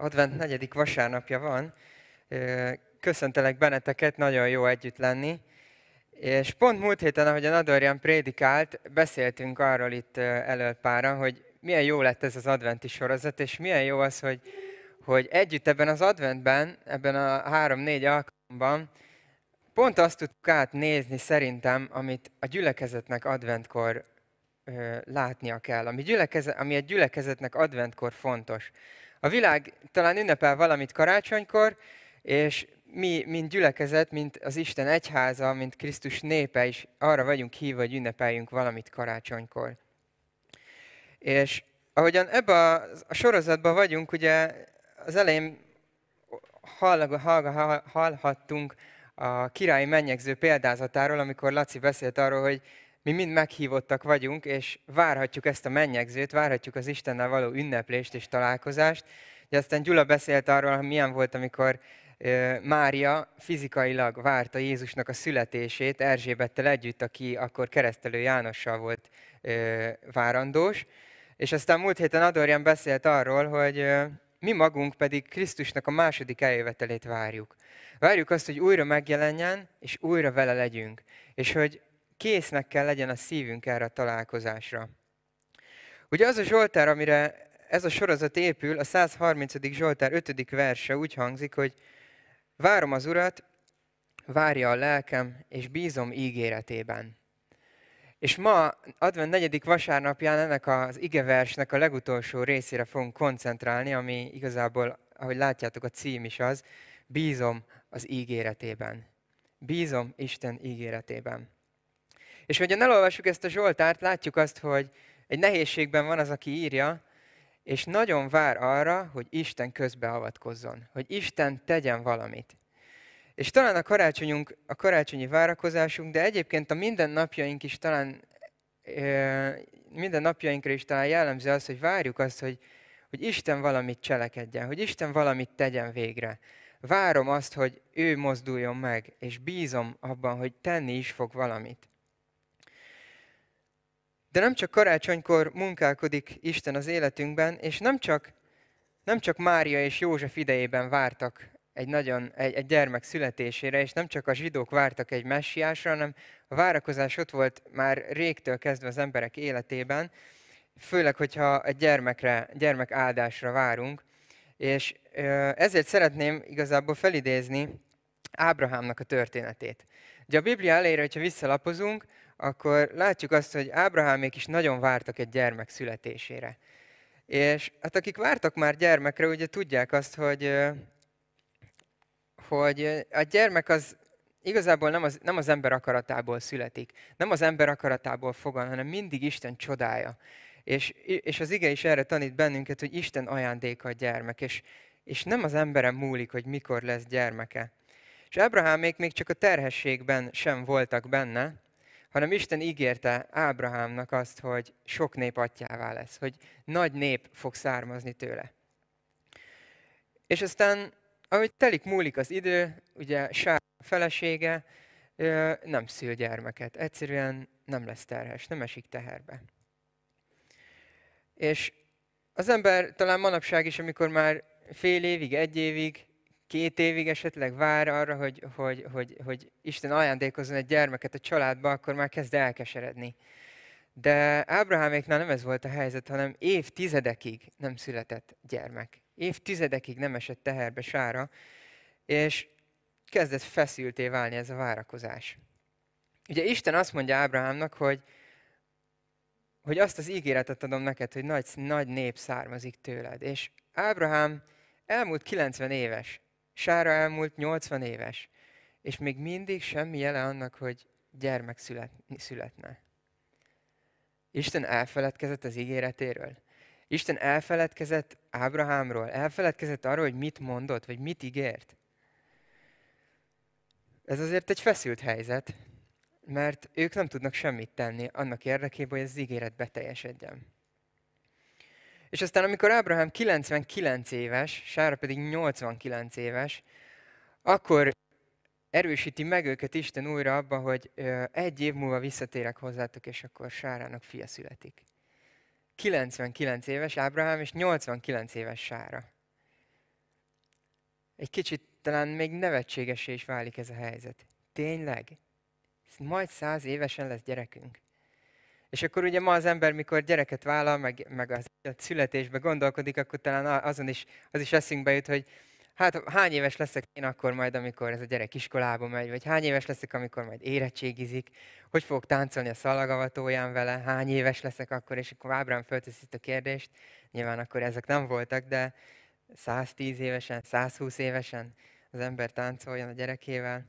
[0.00, 1.74] Advent negyedik vasárnapja van.
[3.00, 5.40] Köszöntelek benneteket, nagyon jó együtt lenni.
[6.10, 12.02] És pont múlt héten, ahogy a Nadorjan prédikált, beszéltünk arról itt előpára, hogy milyen jó
[12.02, 14.40] lett ez az adventi sorozat, és milyen jó az, hogy,
[15.04, 18.90] hogy együtt ebben az adventben, ebben a három-négy alkalomban
[19.74, 24.04] pont azt tudtuk átnézni szerintem, amit a gyülekezetnek adventkor
[24.64, 28.70] ö, látnia kell, ami, gyülekeze, ami egy gyülekezetnek adventkor fontos.
[29.20, 31.76] A világ talán ünnepel valamit karácsonykor,
[32.22, 37.80] és mi, mint gyülekezet, mint az Isten egyháza, mint Krisztus népe is arra vagyunk hívva,
[37.80, 39.76] hogy ünnepeljünk valamit karácsonykor.
[41.18, 44.54] És ahogyan ebbe a, a sorozatban vagyunk, ugye
[45.06, 45.58] az elején
[46.78, 48.74] hall, hall, hallhattunk
[49.14, 52.62] a királyi mennyegző példázatáról, amikor Laci beszélt arról, hogy
[53.02, 58.28] mi mind meghívottak vagyunk, és várhatjuk ezt a mennyegzőt, várhatjuk az Istennel való ünneplést és
[58.28, 59.04] találkozást.
[59.48, 61.80] De aztán Gyula beszélt arról, hogy milyen volt, amikor
[62.62, 69.08] Mária fizikailag várta Jézusnak a születését Erzsébettel együtt, aki akkor keresztelő Jánossal volt
[70.12, 70.86] várandós.
[71.36, 73.86] És aztán múlt héten Adorján beszélt arról, hogy
[74.38, 77.56] mi magunk pedig Krisztusnak a második eljövetelét várjuk.
[77.98, 81.02] Várjuk azt, hogy újra megjelenjen, és újra vele legyünk.
[81.34, 81.80] És hogy
[82.20, 84.88] késznek kell legyen a szívünk erre a találkozásra.
[86.10, 89.72] Ugye az a Zsoltár, amire ez a sorozat épül, a 130.
[89.72, 90.50] Zsoltár 5.
[90.50, 91.74] verse úgy hangzik, hogy
[92.56, 93.44] várom az Urat,
[94.26, 97.18] várja a lelkem, és bízom ígéretében.
[98.18, 104.98] És ma, advent negyedik vasárnapján ennek az igeversnek a legutolsó részére fogunk koncentrálni, ami igazából,
[105.16, 106.62] ahogy látjátok, a cím is az,
[107.06, 109.06] bízom az ígéretében.
[109.58, 111.58] Bízom Isten ígéretében.
[112.50, 114.90] És hogyan elolvassuk ezt a Zsoltárt, látjuk azt, hogy
[115.26, 117.02] egy nehézségben van az, aki írja,
[117.62, 122.56] és nagyon vár arra, hogy Isten közbeavatkozzon, hogy Isten tegyen valamit.
[123.34, 128.24] És talán a karácsonyunk, a karácsonyi várakozásunk, de egyébként a mindennapjaink is talán,
[129.90, 132.58] minden napjainkra is talán jellemző az, hogy várjuk azt, hogy,
[133.10, 136.38] hogy Isten valamit cselekedjen, hogy Isten valamit tegyen végre.
[136.80, 141.88] Várom azt, hogy ő mozduljon meg, és bízom abban, hogy tenni is fog valamit.
[144.32, 148.32] De nem csak karácsonykor munkálkodik Isten az életünkben, és nem csak,
[149.04, 154.06] nem csak Mária és József idejében vártak egy, nagyon, egy, egy gyermek születésére, és nem
[154.06, 156.14] csak a zsidók vártak egy messiásra, hanem
[156.48, 160.10] a várakozás ott volt már régtől kezdve az emberek életében,
[160.78, 164.04] főleg, hogyha egy gyermekre, gyermek áldásra várunk.
[164.56, 164.94] És
[165.54, 167.68] ezért szeretném igazából felidézni
[168.32, 169.86] Ábrahámnak a történetét.
[170.26, 172.04] Ugye a Biblia elére, hogyha visszalapozunk,
[172.40, 176.58] akkor látjuk azt, hogy Ábrahámék is nagyon vártak egy gyermek születésére.
[177.26, 180.56] És hát akik vártak már gyermekre, ugye tudják azt, hogy,
[182.48, 183.96] hogy a gyermek az
[184.42, 189.22] igazából nem az, nem az ember akaratából születik, nem az ember akaratából fogan, hanem mindig
[189.22, 190.16] Isten csodája.
[190.64, 194.62] És, és az ige is erre tanít bennünket, hogy Isten ajándéka a gyermek, és,
[195.04, 197.72] és nem az emberem múlik, hogy mikor lesz gyermeke.
[198.28, 201.54] És Ábrahámék még csak a terhességben sem voltak benne,
[202.10, 206.34] hanem Isten ígérte Ábrahámnak azt, hogy sok nép atyává lesz, hogy
[206.64, 208.52] nagy nép fog származni tőle.
[210.26, 210.92] És aztán,
[211.28, 214.64] ahogy telik múlik az idő, ugye Sár felesége
[215.64, 219.42] nem szül gyermeket, egyszerűen nem lesz terhes, nem esik teherbe.
[221.34, 221.72] És
[222.32, 226.06] az ember talán manapság is, amikor már fél évig, egy évig
[226.50, 231.70] két évig esetleg vár arra, hogy, hogy, hogy, hogy Isten ajándékozzon egy gyermeket a családba,
[231.70, 233.14] akkor már kezd elkeseredni.
[233.92, 239.00] De Ábraháméknál nem ez volt a helyzet, hanem évtizedekig nem született gyermek.
[239.14, 241.30] Évtizedekig nem esett teherbe sára,
[242.06, 242.48] és
[243.04, 245.38] kezdett feszülté válni ez a várakozás.
[246.28, 248.02] Ugye Isten azt mondja Ábrahámnak, hogy,
[249.62, 253.22] hogy azt az ígéretet adom neked, hogy nagy, nagy nép származik tőled.
[253.22, 254.42] És Ábrahám
[254.86, 256.20] elmúlt 90 éves,
[256.60, 258.28] Sára elmúlt 80 éves,
[258.82, 262.80] és még mindig semmi jele annak, hogy gyermek szület, születne.
[264.30, 266.36] Isten elfeledkezett az ígéretéről.
[266.88, 271.76] Isten elfeledkezett Ábrahámról, elfeledkezett arról, hogy mit mondott, vagy mit ígért.
[274.04, 275.54] Ez azért egy feszült helyzet,
[276.26, 280.49] mert ők nem tudnak semmit tenni annak érdekében, hogy az ígéret beteljesedjen.
[282.10, 286.62] És aztán, amikor Ábrahám 99 éves, Sára pedig 89 éves,
[287.42, 287.94] akkor
[288.70, 290.90] erősíti meg őket Isten újra abba, hogy
[291.32, 294.82] egy év múlva visszatérek hozzátok, és akkor Sárának fia születik.
[295.74, 299.04] 99 éves Ábrahám, és 89 éves Sára.
[301.16, 304.26] egy kicsit talán még nevetségesé is válik ez a helyzet.
[304.52, 305.16] Tényleg?
[305.98, 307.78] Majd száz évesen lesz gyerekünk.
[308.70, 311.46] És akkor ugye ma az ember, mikor gyereket vállal, meg, meg az
[311.76, 315.24] születésbe gondolkodik, akkor talán azon is, az is eszünkbe jut, hogy
[315.74, 319.42] hát hány éves leszek én akkor majd, amikor ez a gyerek iskolába megy, vagy hány
[319.42, 321.28] éves leszek, amikor majd érettségizik,
[321.70, 326.16] hogy fogok táncolni a szalagavatóján vele, hány éves leszek akkor, és akkor Ábrám fölteszi a
[326.16, 326.70] kérdést.
[327.10, 328.74] Nyilván akkor ezek nem voltak, de
[329.34, 331.54] 110 évesen, 120 évesen
[331.90, 333.66] az ember táncoljon a gyerekével.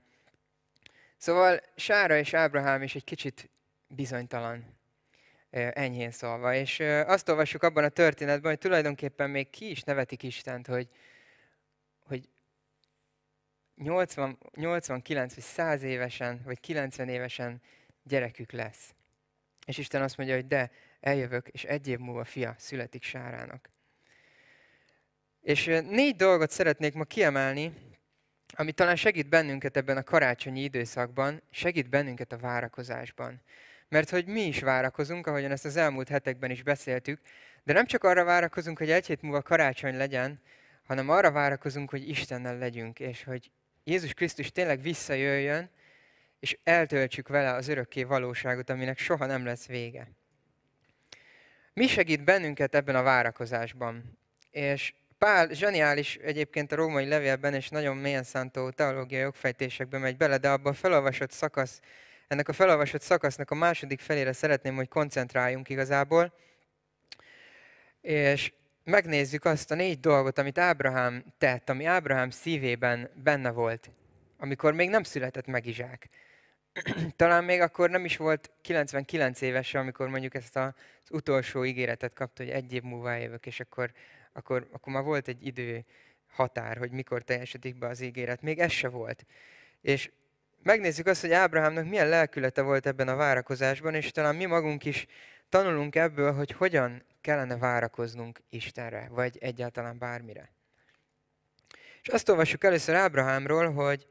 [1.18, 3.50] Szóval Sára és Ábrahám is egy kicsit
[3.88, 4.80] bizonytalan,
[5.52, 6.56] enyhén szólva.
[6.56, 10.88] És azt olvassuk abban a történetben, hogy tulajdonképpen még ki is nevetik Istent, hogy,
[12.06, 12.30] hogy
[13.76, 17.62] 80, 89 vagy 100 évesen, vagy 90 évesen
[18.04, 18.94] gyerekük lesz.
[19.66, 23.70] És Isten azt mondja, hogy de, eljövök, és egy év múlva fia születik Sárának.
[25.42, 27.74] És négy dolgot szeretnék ma kiemelni,
[28.54, 33.42] ami talán segít bennünket ebben a karácsonyi időszakban, segít bennünket a várakozásban.
[33.92, 37.20] Mert hogy mi is várakozunk, ahogyan ezt az elmúlt hetekben is beszéltük,
[37.64, 40.42] de nem csak arra várakozunk, hogy egy hét múlva karácsony legyen,
[40.84, 43.52] hanem arra várakozunk, hogy Istennel legyünk, és hogy
[43.84, 45.70] Jézus Krisztus tényleg visszajöjjön,
[46.40, 50.08] és eltöltsük vele az örökké valóságot, aminek soha nem lesz vége.
[51.74, 54.18] Mi segít bennünket ebben a várakozásban?
[54.52, 60.38] És Pál zseniális egyébként a római levélben, és nagyon mélyen szántó teológiai jogfejtésekbe megy bele,
[60.38, 61.80] de abban felolvasott szakasz,
[62.32, 66.34] ennek a felolvasott szakasznak a második felére szeretném, hogy koncentráljunk igazából.
[68.02, 73.90] És megnézzük azt a négy dolgot, amit Ábrahám tett, ami Ábrahám szívében benne volt,
[74.38, 76.10] amikor még nem született meg Izsák.
[77.16, 80.74] Talán még akkor nem is volt 99 éves, amikor mondjuk ezt az
[81.10, 83.92] utolsó ígéretet kapta, hogy egy év múlva jövök, és akkor
[84.34, 85.86] akkor, akkor már volt egy idő
[86.28, 88.42] határ, hogy mikor teljesedik be az ígéret.
[88.42, 89.26] Még ez se volt.
[89.82, 90.12] És
[90.64, 95.06] megnézzük azt, hogy Ábrahámnak milyen lelkülete volt ebben a várakozásban, és talán mi magunk is
[95.50, 100.52] tanulunk ebből, hogy hogyan kellene várakoznunk Istenre, vagy egyáltalán bármire.
[102.02, 104.08] És azt olvassuk először Ábrahámról, hogy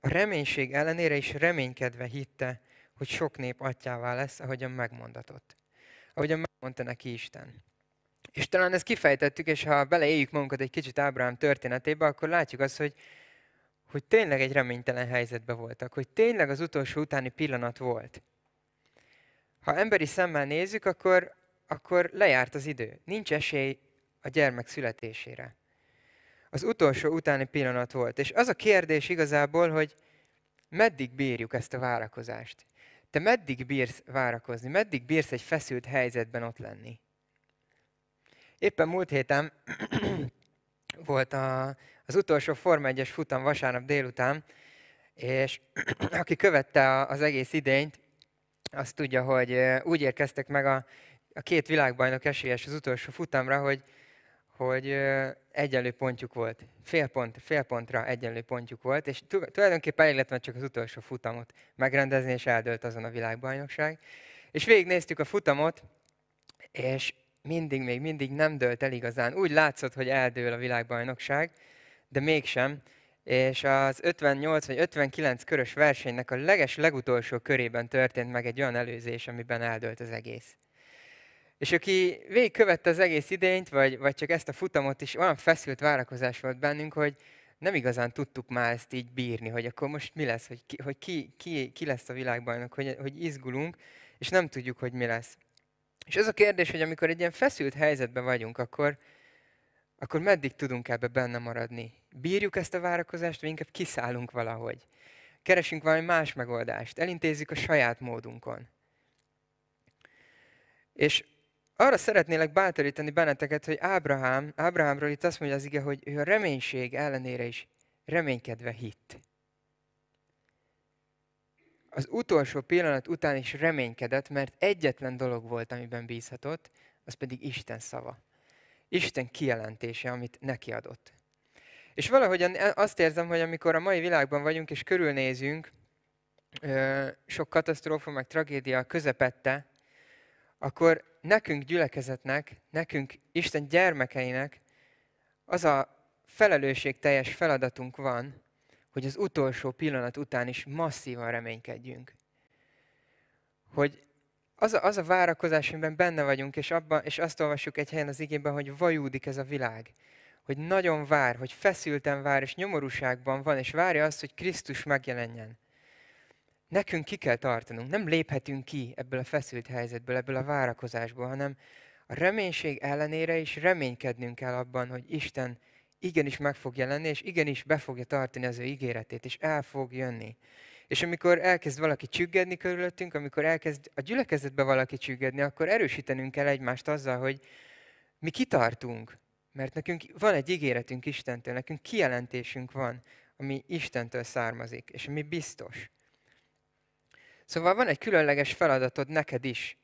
[0.00, 2.60] a reménység ellenére is reménykedve hitte,
[2.96, 5.56] hogy sok nép atyává lesz, ahogyan megmondatott.
[6.14, 7.64] Ahogyan megmondta neki Isten.
[8.32, 12.76] És talán ezt kifejtettük, és ha beleéljük magunkat egy kicsit Ábrahám történetébe, akkor látjuk azt,
[12.76, 12.94] hogy,
[13.90, 18.22] hogy tényleg egy reménytelen helyzetben voltak, hogy tényleg az utolsó utáni pillanat volt.
[19.60, 21.34] Ha emberi szemmel nézzük, akkor,
[21.66, 23.00] akkor lejárt az idő.
[23.04, 23.78] Nincs esély
[24.20, 25.56] a gyermek születésére.
[26.50, 28.18] Az utolsó utáni pillanat volt.
[28.18, 29.94] És az a kérdés igazából, hogy
[30.68, 32.66] meddig bírjuk ezt a várakozást?
[33.10, 34.68] Te meddig bírsz várakozni?
[34.68, 37.00] Meddig bírsz egy feszült helyzetben ott lenni?
[38.58, 39.52] Éppen múlt héten
[41.04, 41.76] volt a,
[42.06, 44.44] az utolsó Forma 1-es futam vasárnap délután,
[45.14, 45.60] és
[46.22, 48.00] aki követte az egész idényt,
[48.72, 50.86] azt tudja, hogy úgy érkeztek meg a,
[51.34, 53.82] a két világbajnok esélyes az utolsó futamra, hogy,
[54.56, 54.96] hogy
[55.50, 56.66] egyenlő pontjuk volt.
[56.82, 59.22] Fél, pont, fél pontra egyenlő pontjuk volt, és
[59.52, 63.98] tulajdonképpen elég lett csak az utolsó futamot megrendezni, és eldőlt azon a világbajnokság.
[64.50, 65.82] És végignéztük a futamot,
[66.72, 69.34] és mindig, még mindig nem dölt el igazán.
[69.34, 71.50] Úgy látszott, hogy eldől a világbajnokság,
[72.08, 72.82] de mégsem.
[73.24, 78.76] És az 58 vagy 59 körös versenynek a leges legutolsó körében történt meg egy olyan
[78.76, 80.56] előzés, amiben eldőlt az egész.
[81.58, 85.80] És aki végigkövette az egész idényt, vagy, vagy csak ezt a futamot is, olyan feszült
[85.80, 87.14] várakozás volt bennünk, hogy
[87.58, 90.98] nem igazán tudtuk már ezt így bírni, hogy akkor most mi lesz, hogy ki, hogy
[90.98, 93.76] ki, ki, ki lesz a világbajnok, hogy, hogy izgulunk,
[94.18, 95.36] és nem tudjuk, hogy mi lesz.
[96.06, 98.98] És ez a kérdés, hogy amikor egy ilyen feszült helyzetben vagyunk, akkor,
[99.98, 101.92] akkor meddig tudunk ebbe benne maradni?
[102.16, 104.86] Bírjuk ezt a várakozást, vagy inkább kiszállunk valahogy?
[105.42, 108.68] Keresünk valami más megoldást, elintézzük a saját módunkon.
[110.92, 111.24] És
[111.76, 116.22] arra szeretnélek bátorítani benneteket, hogy Ábrahám, Ábrahámról itt azt mondja az ige, hogy ő a
[116.22, 117.66] reménység ellenére is
[118.04, 119.18] reménykedve hitt
[121.90, 126.70] az utolsó pillanat után is reménykedett, mert egyetlen dolog volt, amiben bízhatott,
[127.04, 128.18] az pedig Isten szava.
[128.88, 131.12] Isten kijelentése, amit neki adott.
[131.94, 135.72] És valahogyan azt érzem, hogy amikor a mai világban vagyunk és körülnézünk,
[137.26, 139.66] sok katasztrófa, meg tragédia közepette,
[140.58, 144.60] akkor nekünk gyülekezetnek, nekünk Isten gyermekeinek
[145.44, 148.42] az a felelősségteljes feladatunk van,
[148.92, 152.12] hogy az utolsó pillanat után is masszívan reménykedjünk.
[153.74, 154.02] Hogy
[154.54, 158.08] az a, az a várakozás, amiben benne vagyunk, és, abban, és azt olvassuk egy helyen
[158.08, 159.94] az igében, hogy vajúdik ez a világ.
[160.42, 165.58] hogy nagyon vár, hogy feszülten vár, és nyomorúságban van, és várja azt, hogy Krisztus megjelenjen.
[166.68, 171.56] Nekünk ki kell tartanunk, nem léphetünk ki ebből a feszült helyzetből, ebből a várakozásból, hanem
[172.06, 175.58] a reménység ellenére is reménykednünk kell abban, hogy Isten
[176.00, 179.92] igenis meg fog jelenni, és igenis be fogja tartani az ő ígéretét, és el fog
[179.92, 180.36] jönni.
[180.86, 186.46] És amikor elkezd valaki csüggedni körülöttünk, amikor elkezd a gyülekezetbe valaki csüggedni, akkor erősítenünk kell
[186.46, 187.40] egymást azzal, hogy
[188.18, 189.18] mi kitartunk,
[189.52, 193.02] mert nekünk van egy ígéretünk Istentől, nekünk kijelentésünk van,
[193.36, 195.90] ami Istentől származik, és ami biztos.
[197.44, 199.78] Szóval van egy különleges feladatod neked is,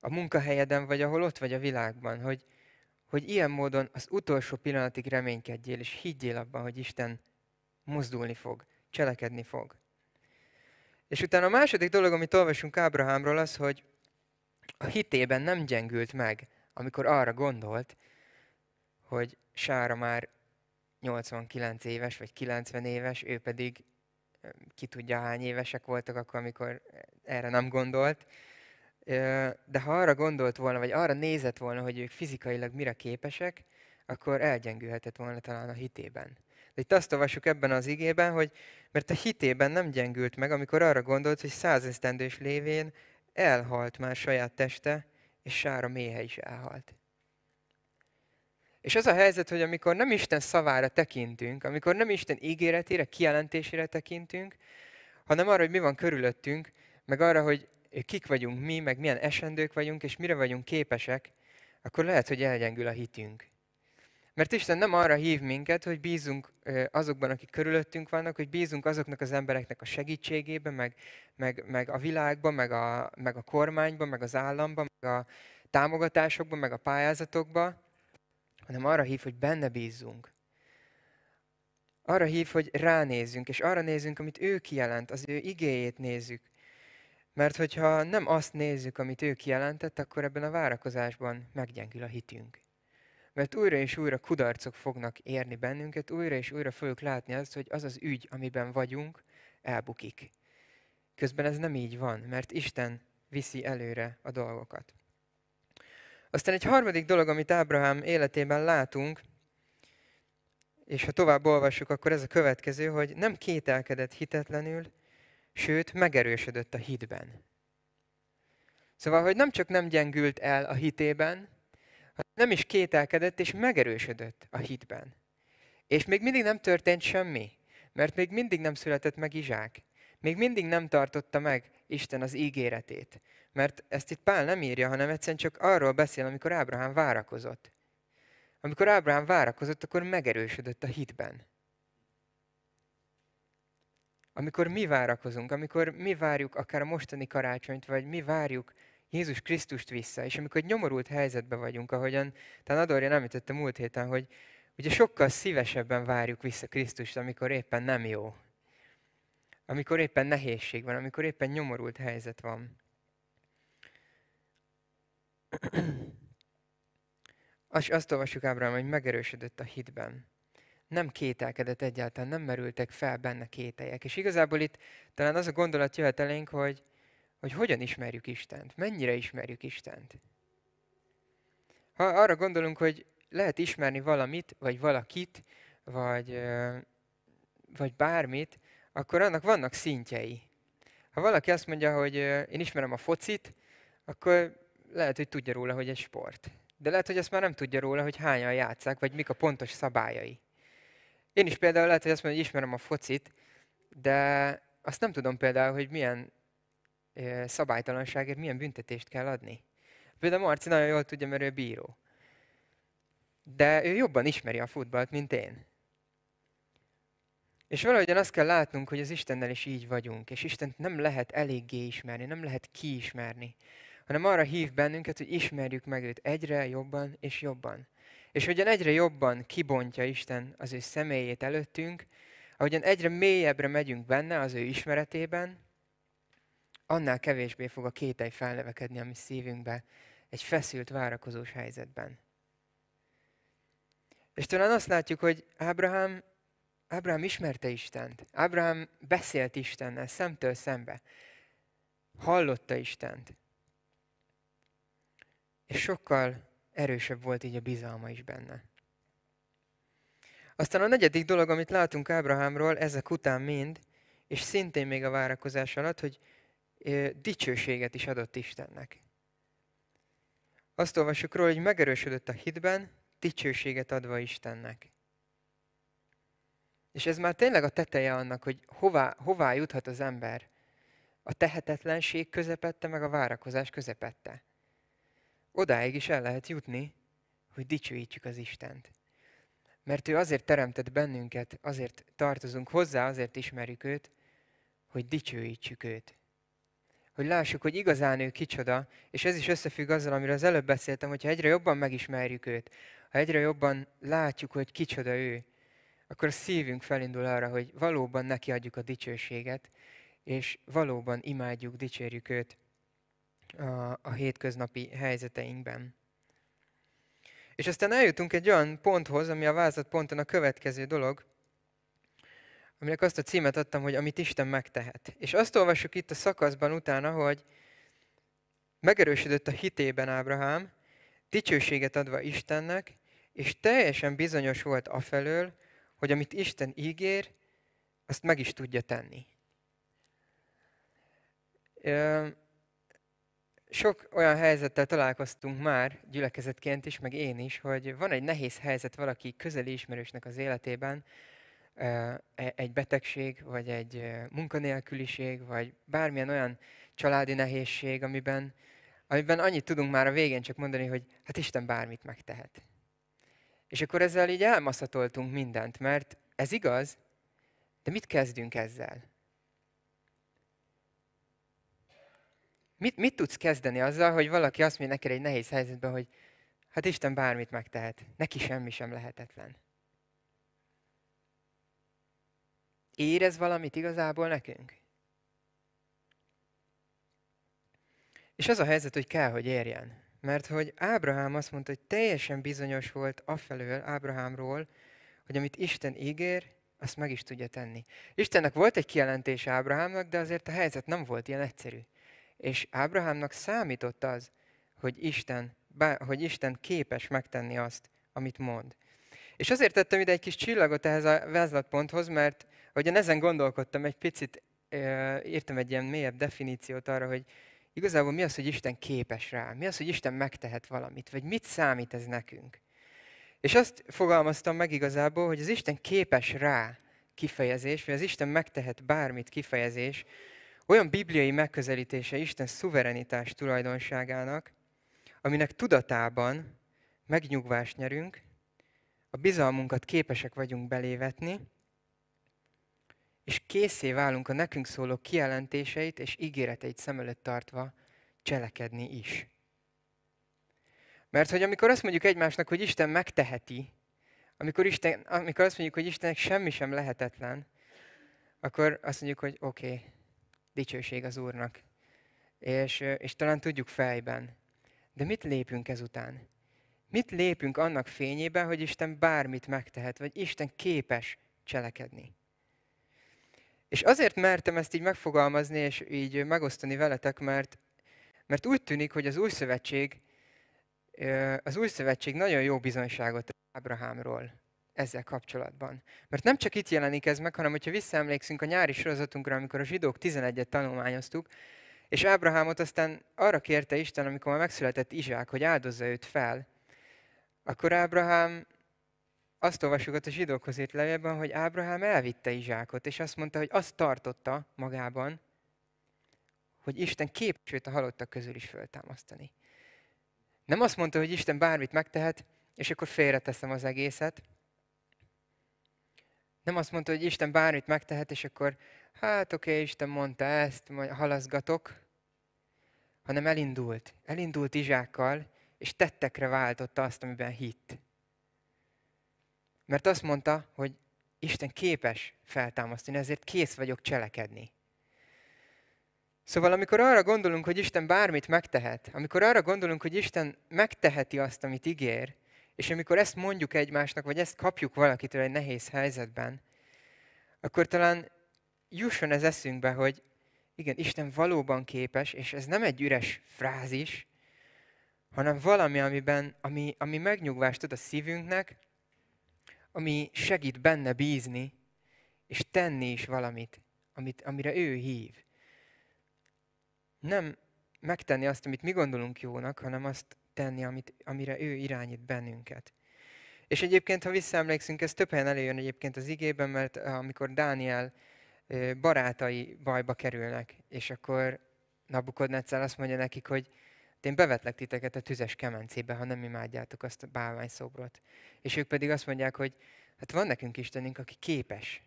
[0.00, 2.44] a munkahelyeden, vagy ahol ott vagy a világban, hogy,
[3.08, 7.20] hogy ilyen módon az utolsó pillanatig reménykedjél, és higgyél abban, hogy Isten
[7.84, 9.76] mozdulni fog, cselekedni fog.
[11.08, 13.82] És utána a második dolog, amit olvasunk Ábrahámról, az, hogy
[14.76, 17.96] a hitében nem gyengült meg, amikor arra gondolt,
[19.02, 20.28] hogy Sára már
[21.00, 23.84] 89 éves, vagy 90 éves, ő pedig
[24.74, 26.82] ki tudja hány évesek voltak akkor, amikor
[27.24, 28.26] erre nem gondolt.
[29.64, 33.64] De ha arra gondolt volna, vagy arra nézett volna, hogy ők fizikailag mire képesek,
[34.06, 36.38] akkor elgyengülhetett volna talán a hitében.
[36.74, 38.52] De itt azt olvassuk ebben az igében, hogy
[38.90, 42.92] mert a hitében nem gyengült meg, amikor arra gondolt, hogy százesztendős lévén
[43.32, 45.06] elhalt már saját teste,
[45.42, 46.94] és sára méhe is elhalt.
[48.80, 53.86] És az a helyzet, hogy amikor nem Isten szavára tekintünk, amikor nem Isten ígéretére, kijelentésére
[53.86, 54.56] tekintünk,
[55.24, 56.72] hanem arra, hogy mi van körülöttünk,
[57.04, 57.68] meg arra, hogy
[58.04, 61.32] kik vagyunk mi, meg milyen esendők vagyunk, és mire vagyunk képesek,
[61.82, 63.46] akkor lehet, hogy elgyengül a hitünk.
[64.34, 66.52] Mert Isten nem arra hív minket, hogy bízunk
[66.90, 70.94] azokban, akik körülöttünk vannak, hogy bízunk azoknak az embereknek a segítségében, meg,
[71.36, 75.26] meg, meg a világban, meg a, meg a kormányban, meg az államban, meg a
[75.70, 77.80] támogatásokban, meg a pályázatokban,
[78.66, 80.32] hanem arra hív, hogy benne bízzunk.
[82.02, 86.40] Arra hív, hogy ránézzünk, és arra nézzünk, amit ő kijelent, az ő igéjét nézzük.
[87.38, 92.60] Mert hogyha nem azt nézzük, amit ő kijelentett, akkor ebben a várakozásban meggyengül a hitünk.
[93.32, 97.66] Mert újra és újra kudarcok fognak érni bennünket, újra és újra fogjuk látni azt, hogy
[97.70, 99.22] az az ügy, amiben vagyunk,
[99.62, 100.30] elbukik.
[101.14, 104.94] Közben ez nem így van, mert Isten viszi előre a dolgokat.
[106.30, 109.20] Aztán egy harmadik dolog, amit Ábrahám életében látunk,
[110.84, 114.96] és ha tovább olvassuk, akkor ez a következő, hogy nem kételkedett hitetlenül,
[115.58, 117.44] sőt, megerősödött a hitben.
[118.96, 121.36] Szóval, hogy nem csak nem gyengült el a hitében,
[122.14, 125.14] hanem nem is kételkedett, és megerősödött a hitben.
[125.86, 127.50] És még mindig nem történt semmi,
[127.92, 129.82] mert még mindig nem született meg Izsák.
[130.20, 133.20] Még mindig nem tartotta meg Isten az ígéretét.
[133.52, 137.72] Mert ezt itt Pál nem írja, hanem egyszerűen csak arról beszél, amikor Ábrahám várakozott.
[138.60, 141.46] Amikor Ábrahám várakozott, akkor megerősödött a hitben.
[144.38, 148.72] Amikor mi várakozunk, amikor mi várjuk akár a mostani karácsonyt, vagy mi várjuk
[149.10, 154.06] Jézus Krisztust vissza, és amikor nyomorult helyzetben vagyunk, ahogyan talán Adorja nem említette múlt héten,
[154.06, 154.26] hogy
[154.76, 158.36] ugye sokkal szívesebben várjuk vissza Krisztust, amikor éppen nem jó.
[159.66, 162.76] Amikor éppen nehézség van, amikor éppen nyomorult helyzet van.
[167.78, 170.26] És azt olvassuk Ábrám, hogy megerősödött a hitben.
[170.88, 174.04] Nem kételkedett egyáltalán, nem merültek fel benne kételjek.
[174.04, 174.78] És igazából itt
[175.14, 176.82] talán az a gondolat jöhet elénk, hogy,
[177.40, 180.14] hogy hogyan ismerjük Istent, mennyire ismerjük Istent.
[181.92, 185.44] Ha arra gondolunk, hogy lehet ismerni valamit, vagy valakit,
[185.84, 186.40] vagy,
[187.76, 188.58] vagy bármit,
[188.92, 190.42] akkor annak vannak szintjei.
[191.10, 193.54] Ha valaki azt mondja, hogy én ismerem a focit,
[194.04, 194.58] akkor
[194.92, 196.50] lehet, hogy tudja róla, hogy egy sport.
[196.76, 199.70] De lehet, hogy ezt már nem tudja róla, hogy hányan játszák, vagy mik a pontos
[199.70, 200.40] szabályai.
[201.32, 203.32] Én is például lehet, hogy azt mondom, hogy ismerem a focit,
[203.88, 206.32] de azt nem tudom például, hogy milyen
[207.46, 209.64] szabálytalanságért milyen büntetést kell adni.
[210.18, 211.98] Például Marci nagyon jól tudja, mert ő bíró.
[213.42, 215.66] De ő jobban ismeri a futballt, mint én.
[217.68, 221.30] És valahogyan azt kell látnunk, hogy az Istennel is így vagyunk, és Istent nem lehet
[221.30, 223.56] eléggé ismerni, nem lehet kiismerni
[224.08, 227.86] hanem arra hív bennünket, hogy ismerjük meg őt egyre jobban és jobban.
[228.38, 232.06] És hogyan egyre jobban kibontja Isten az ő személyét előttünk,
[232.56, 235.58] ahogyan egyre mélyebbre megyünk benne az ő ismeretében,
[236.86, 239.84] annál kevésbé fog a kételj felnevekedni a mi szívünkbe
[240.28, 242.18] egy feszült, várakozós helyzetben.
[244.34, 246.24] És talán azt látjuk, hogy Ábrahám,
[246.88, 248.26] Ábrahám ismerte Istent.
[248.32, 251.00] Ábrahám beszélt Istennel szemtől szembe.
[252.18, 253.32] Hallotta Istent.
[255.66, 256.47] És sokkal
[256.78, 258.64] erősebb volt így a bizalma is benne.
[260.56, 263.78] Aztán a negyedik dolog, amit látunk Ábrahámról, ezek után mind,
[264.26, 266.18] és szintén még a várakozás alatt, hogy
[267.22, 269.02] dicsőséget is adott Istennek.
[270.74, 274.90] Azt olvassuk róla, hogy megerősödött a hitben, dicsőséget adva Istennek.
[276.92, 280.48] És ez már tényleg a teteje annak, hogy hová, hová juthat az ember.
[281.22, 284.42] A tehetetlenség közepette, meg a várakozás közepette.
[285.58, 286.94] Odáig is el lehet jutni,
[287.54, 288.90] hogy dicsőítjük az Istent.
[289.82, 294.10] Mert ő azért teremtett bennünket, azért tartozunk hozzá, azért ismerjük őt,
[294.86, 296.14] hogy dicsőítsük őt.
[297.14, 301.08] Hogy lássuk, hogy igazán ő kicsoda, és ez is összefügg azzal, amiről az előbb beszéltem,
[301.08, 302.70] hogyha egyre jobban megismerjük őt,
[303.10, 305.44] ha egyre jobban látjuk, hogy kicsoda ő,
[306.06, 309.70] akkor a szívünk felindul arra, hogy valóban neki adjuk a dicsőséget,
[310.24, 312.56] és valóban imádjuk, dicsérjük őt
[313.52, 315.94] a, a hétköznapi helyzeteinkben.
[317.54, 321.24] És aztán eljutunk egy olyan ponthoz, ami a vázat ponton a következő dolog,
[322.80, 325.14] aminek azt a címet adtam, hogy amit Isten megtehet.
[325.18, 327.44] És azt olvassuk itt a szakaszban utána, hogy
[328.80, 330.72] megerősödött a hitében Ábrahám,
[331.28, 332.96] dicsőséget adva Istennek,
[333.32, 335.52] és teljesen bizonyos volt afelől,
[335.96, 337.30] hogy amit Isten ígér,
[338.06, 339.26] azt meg is tudja tenni.
[343.70, 348.94] Sok olyan helyzettel találkoztunk már, gyülekezetként is, meg én is, hogy van egy nehéz helyzet
[348.94, 351.04] valaki közeli ismerősnek az életében,
[351.74, 356.58] e, egy betegség, vagy egy munkanélküliség, vagy bármilyen olyan
[356.94, 358.54] családi nehézség, amiben,
[359.06, 362.62] amiben annyit tudunk már a végén csak mondani, hogy hát Isten bármit megtehet.
[363.68, 366.98] És akkor ezzel így elmaszatoltunk mindent, mert ez igaz,
[367.82, 369.02] de mit kezdünk ezzel?
[372.78, 376.08] Mit, mit tudsz kezdeni azzal, hogy valaki azt mondja neked egy nehéz helyzetben, hogy
[376.68, 379.56] hát Isten bármit megtehet, neki semmi sem lehetetlen.
[382.94, 384.72] Érez valamit igazából nekünk?
[388.36, 390.06] És az a helyzet, hogy kell, hogy érjen.
[390.20, 394.68] Mert hogy Ábrahám azt mondta, hogy teljesen bizonyos volt afelől Ábrahámról,
[395.26, 397.84] hogy amit Isten ígér, azt meg is tudja tenni.
[398.14, 401.78] Istennek volt egy kijelentés Ábrahámnak, de azért a helyzet nem volt ilyen egyszerű.
[402.38, 404.30] És Ábrahámnak számított az,
[404.80, 405.56] hogy Isten,
[405.98, 408.76] hogy Isten képes megtenni azt, amit mond.
[409.36, 413.96] És azért tettem ide egy kis csillagot ehhez a vázlatponthoz, mert ahogyan ezen gondolkodtam, egy
[413.96, 414.42] picit
[415.24, 417.24] írtam egy ilyen mélyebb definíciót arra, hogy
[417.78, 419.52] Igazából mi az, hogy Isten képes rá?
[419.52, 421.10] Mi az, hogy Isten megtehet valamit?
[421.10, 422.60] Vagy mit számít ez nekünk?
[423.40, 426.78] És azt fogalmaztam meg igazából, hogy az Isten képes rá
[427.14, 430.04] kifejezés, vagy az Isten megtehet bármit kifejezés,
[430.68, 434.52] olyan bibliai megközelítése Isten szuverenitás tulajdonságának,
[435.20, 436.58] aminek tudatában
[437.06, 438.22] megnyugvást nyerünk,
[439.10, 441.40] a bizalmunkat képesek vagyunk belévetni,
[443.24, 447.72] és készé válunk a nekünk szóló kijelentéseit és ígéreteit szem előtt tartva
[448.22, 449.26] cselekedni is.
[451.10, 453.72] Mert hogy amikor azt mondjuk egymásnak, hogy Isten megteheti,
[454.36, 457.46] amikor, Isten, amikor azt mondjuk, hogy Istennek semmi sem lehetetlen,
[458.40, 459.96] akkor azt mondjuk, hogy oké, okay,
[460.58, 461.60] dicsőség az Úrnak.
[462.38, 464.36] És, és talán tudjuk fejben.
[464.92, 466.28] De mit lépünk ezután?
[466.90, 472.14] Mit lépünk annak fényében, hogy Isten bármit megtehet, vagy Isten képes cselekedni?
[473.68, 477.58] És azért mertem ezt így megfogalmazni, és így megosztani veletek, mert,
[478.26, 480.00] mert úgy tűnik, hogy az új szövetség,
[481.42, 484.32] az új szövetség nagyon jó bizonyságot Ábrahámról
[484.78, 485.82] ezzel kapcsolatban.
[486.08, 489.64] Mert nem csak itt jelenik ez meg, hanem hogyha visszaemlékszünk a nyári sorozatunkra, amikor a
[489.64, 491.26] zsidók 11-et tanulmányoztuk,
[491.88, 496.46] és Ábrahámot aztán arra kérte Isten, amikor már megszületett Izsák, hogy áldozza őt fel,
[497.44, 498.46] akkor Ábrahám
[499.38, 503.74] azt olvasjuk a zsidókhoz írt levélben, hogy Ábrahám elvitte Izsákot, és azt mondta, hogy azt
[503.74, 505.20] tartotta magában,
[506.58, 509.30] hogy Isten képes őt a halottak közül is föltámasztani.
[510.44, 514.22] Nem azt mondta, hogy Isten bármit megtehet, és akkor félreteszem az egészet.
[516.48, 518.56] Nem azt mondta, hogy Isten bármit megtehet, és akkor
[519.00, 521.74] hát oké, okay, Isten mondta ezt, majd halaszgatok,
[523.02, 523.94] hanem elindult.
[524.04, 527.78] Elindult Izsákkal, és tettekre váltotta azt, amiben hitt.
[529.64, 530.72] Mert azt mondta, hogy
[531.18, 534.52] Isten képes feltámasztani, ezért kész vagyok cselekedni.
[536.24, 541.44] Szóval amikor arra gondolunk, hogy Isten bármit megtehet, amikor arra gondolunk, hogy Isten megteheti azt,
[541.44, 542.16] amit ígér,
[542.58, 546.40] és amikor ezt mondjuk egymásnak, vagy ezt kapjuk valakitől egy nehéz helyzetben,
[547.40, 548.10] akkor talán
[548.68, 550.02] jusson ez eszünkbe, hogy
[550.54, 554.06] igen, Isten valóban képes, és ez nem egy üres frázis,
[555.10, 558.56] hanem valami, amiben, ami, ami megnyugvást ad a szívünknek,
[559.72, 561.52] ami segít benne bízni,
[562.26, 563.60] és tenni is valamit,
[563.94, 565.14] amit, amire ő hív.
[567.00, 567.36] Nem
[567.80, 572.72] megtenni azt, amit mi gondolunk jónak, hanem azt tenni, amit, amire ő irányít bennünket.
[573.46, 577.92] És egyébként, ha visszaemlékszünk, ez több helyen előjön egyébként az igében, mert amikor Dániel
[578.80, 581.40] barátai bajba kerülnek, és akkor
[581.86, 583.48] Nabukodnetszál azt mondja nekik, hogy
[584.00, 588.02] én bevetlek titeket a tüzes kemencébe, ha nem imádjátok azt a bálványszobrot.
[588.40, 589.54] És ők pedig azt mondják, hogy
[589.98, 591.82] hát van nekünk Istenünk, aki képes,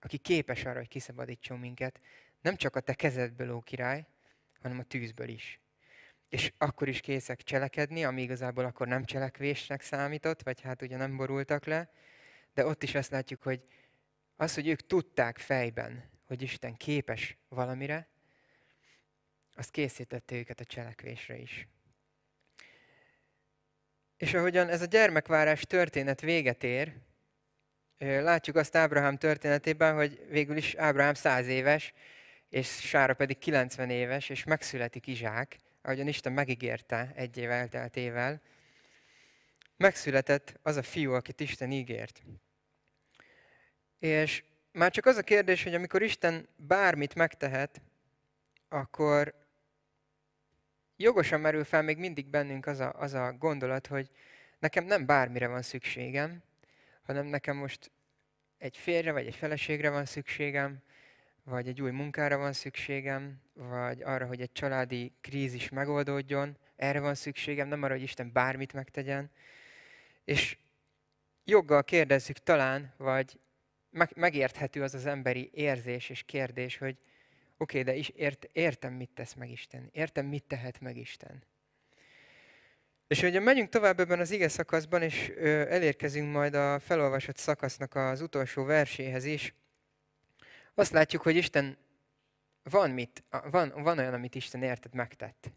[0.00, 2.00] aki képes arra, hogy kiszabadítson minket,
[2.40, 4.06] nem csak a te kezedből, ó király,
[4.60, 5.61] hanem a tűzből is.
[6.32, 11.16] És akkor is készek cselekedni, ami igazából akkor nem cselekvésnek számított, vagy hát ugye nem
[11.16, 11.90] borultak le,
[12.54, 13.62] de ott is azt látjuk, hogy
[14.36, 18.08] az, hogy ők tudták fejben, hogy Isten képes valamire,
[19.54, 21.68] az készítette őket a cselekvésre is.
[24.16, 26.94] És ahogyan ez a gyermekvárás történet véget ér,
[27.98, 31.92] látjuk azt Ábrahám történetében, hogy végül is Ábrahám száz éves,
[32.48, 38.40] és Sára pedig 90 éves, és megszületik Izsák, ahogyan Isten megígérte egy év elteltével.
[39.76, 42.22] Megszületett az a fiú, akit Isten ígért.
[43.98, 47.80] És már csak az a kérdés, hogy amikor Isten bármit megtehet,
[48.68, 49.34] akkor
[50.96, 54.10] jogosan merül fel még mindig bennünk az a, az a gondolat, hogy
[54.58, 56.42] nekem nem bármire van szükségem,
[57.02, 57.90] hanem nekem most
[58.58, 60.82] egy férre vagy egy feleségre van szükségem,
[61.44, 67.14] vagy egy új munkára van szükségem, vagy arra, hogy egy családi krízis megoldódjon, erre van
[67.14, 69.30] szükségem, nem arra, hogy Isten bármit megtegyen.
[70.24, 70.58] És
[71.44, 73.40] joggal kérdezzük talán, vagy
[74.14, 76.96] megérthető az az emberi érzés és kérdés, hogy
[77.56, 79.88] oké, okay, de is ért, értem, mit tesz meg Isten.
[79.92, 81.44] Értem, mit tehet meg Isten.
[83.06, 85.28] És hogyha megyünk tovább ebben az ige szakaszban, és
[85.68, 89.54] elérkezünk majd a felolvasott szakasznak az utolsó verséhez is,
[90.74, 91.76] azt látjuk, hogy Isten
[92.62, 95.52] van, mit, van, van olyan, amit Isten érted megtett.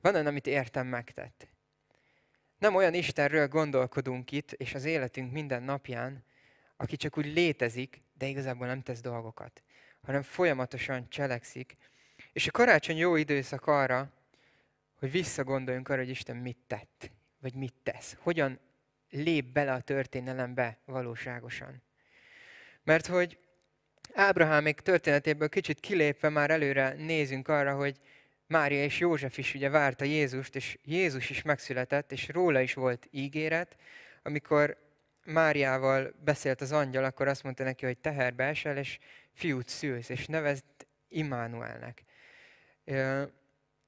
[0.00, 1.48] Van olyan, amit értem megtett.
[2.58, 6.24] Nem olyan Istenről gondolkodunk itt, és az életünk minden napján,
[6.76, 9.62] aki csak úgy létezik, de igazából nem tesz dolgokat,
[10.02, 11.76] hanem folyamatosan cselekszik.
[12.32, 14.12] És a karácsony jó időszak arra,
[14.98, 18.16] hogy visszagondoljunk arra, hogy Isten mit tett, vagy mit tesz.
[18.20, 18.60] Hogyan
[19.10, 21.82] lép bele a történelembe valóságosan.
[22.84, 23.38] Mert hogy
[24.14, 27.96] Ábrahámék történetéből kicsit kilépve már előre nézünk arra, hogy
[28.46, 33.08] Mária és József is ugye várta Jézust, és Jézus is megszületett, és róla is volt
[33.10, 33.76] ígéret.
[34.22, 34.76] Amikor
[35.24, 38.98] Máriával beszélt az angyal, akkor azt mondta neki, hogy teherbe esel, és
[39.32, 40.64] fiút szülsz, és nevezd
[41.08, 42.02] Immanuelnek.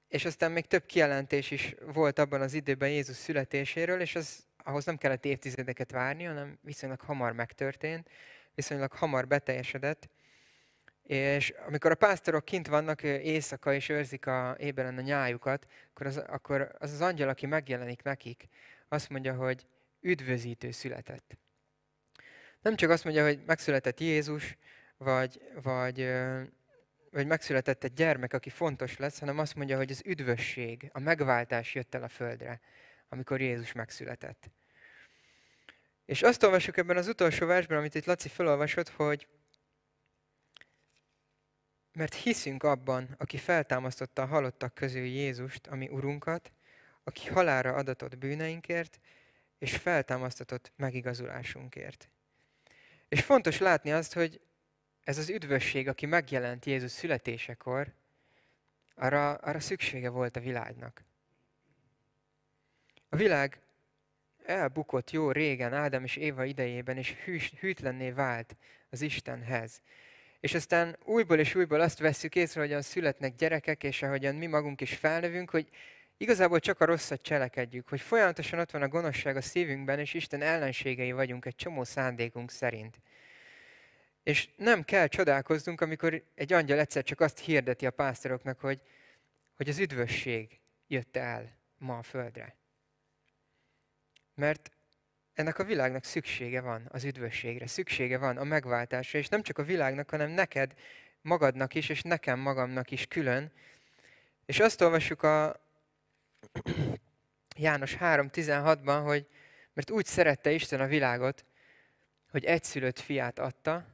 [0.08, 4.84] És aztán még több kijelentés is volt abban az időben Jézus születéséről, és az, ahhoz
[4.84, 8.08] nem kellett évtizedeket várni, hanem viszonylag hamar megtörtént,
[8.54, 10.08] viszonylag hamar beteljesedett.
[11.02, 16.16] És amikor a pásztorok kint vannak éjszaka és őrzik a éberen a nyájukat, akkor az,
[16.16, 18.48] akkor az az angyal, aki megjelenik nekik,
[18.88, 19.66] azt mondja, hogy
[20.00, 21.36] üdvözítő született.
[22.60, 24.56] Nem csak azt mondja, hogy megszületett Jézus,
[24.96, 26.12] vagy, vagy,
[27.10, 31.74] vagy megszületett egy gyermek, aki fontos lesz, hanem azt mondja, hogy az üdvösség, a megváltás
[31.74, 32.60] jött el a földre,
[33.14, 34.50] amikor Jézus megszületett.
[36.04, 39.26] És azt olvasjuk ebben az utolsó versben, amit itt Laci felolvasott, hogy
[41.92, 46.52] mert hiszünk abban, aki feltámasztotta a halottak közül Jézust, ami Urunkat,
[47.04, 49.00] aki halára adatott bűneinkért,
[49.58, 52.08] és feltámasztatott megigazulásunkért.
[53.08, 54.40] És fontos látni azt, hogy
[55.04, 57.92] ez az üdvösség, aki megjelent Jézus születésekor,
[58.94, 61.04] arra, arra szüksége volt a világnak.
[63.14, 63.58] A világ
[64.44, 67.14] elbukott jó régen, Ádám és Éva idejében, és
[67.60, 68.56] hűtlenné vált
[68.90, 69.80] az Istenhez.
[70.40, 74.80] És aztán újból és újból azt vesszük észre, hogyan születnek gyerekek, és ahogyan mi magunk
[74.80, 75.68] is felnövünk, hogy
[76.16, 80.42] igazából csak a rosszat cselekedjük, hogy folyamatosan ott van a gonoszság a szívünkben, és Isten
[80.42, 83.00] ellenségei vagyunk egy csomó szándékunk szerint.
[84.22, 88.80] És nem kell csodálkoznunk, amikor egy angyal egyszer csak azt hirdeti a pásztoroknak, hogy,
[89.56, 92.62] hogy az üdvösség jött el ma a földre.
[94.34, 94.70] Mert
[95.34, 99.64] ennek a világnak szüksége van az üdvösségre, szüksége van a megváltásra, és nem csak a
[99.64, 100.74] világnak, hanem neked,
[101.20, 103.52] magadnak is, és nekem magamnak is külön.
[104.46, 105.60] És azt olvassuk a
[107.56, 109.26] János 3.16-ban, hogy
[109.72, 111.44] mert úgy szerette Isten a világot,
[112.30, 113.86] hogy egyszülött fiát adta,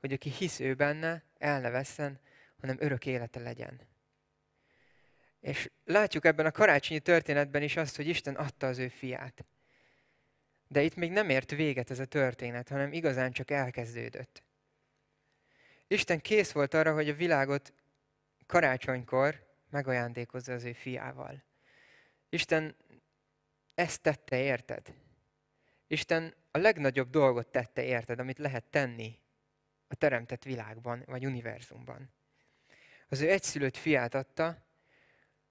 [0.00, 2.20] hogy aki hisz ő benne, el ne vesszen,
[2.60, 3.80] hanem örök élete legyen.
[5.40, 9.44] És látjuk ebben a karácsonyi történetben is azt, hogy Isten adta az ő fiát.
[10.74, 14.42] De itt még nem ért véget ez a történet, hanem igazán csak elkezdődött.
[15.86, 17.72] Isten kész volt arra, hogy a világot
[18.46, 21.42] karácsonykor megajándékozza az ő fiával.
[22.28, 22.76] Isten
[23.74, 24.94] ezt tette, érted?
[25.86, 29.18] Isten a legnagyobb dolgot tette, érted, amit lehet tenni
[29.88, 32.12] a teremtett világban, vagy univerzumban.
[33.08, 34.66] Az ő egyszülött fiát adta,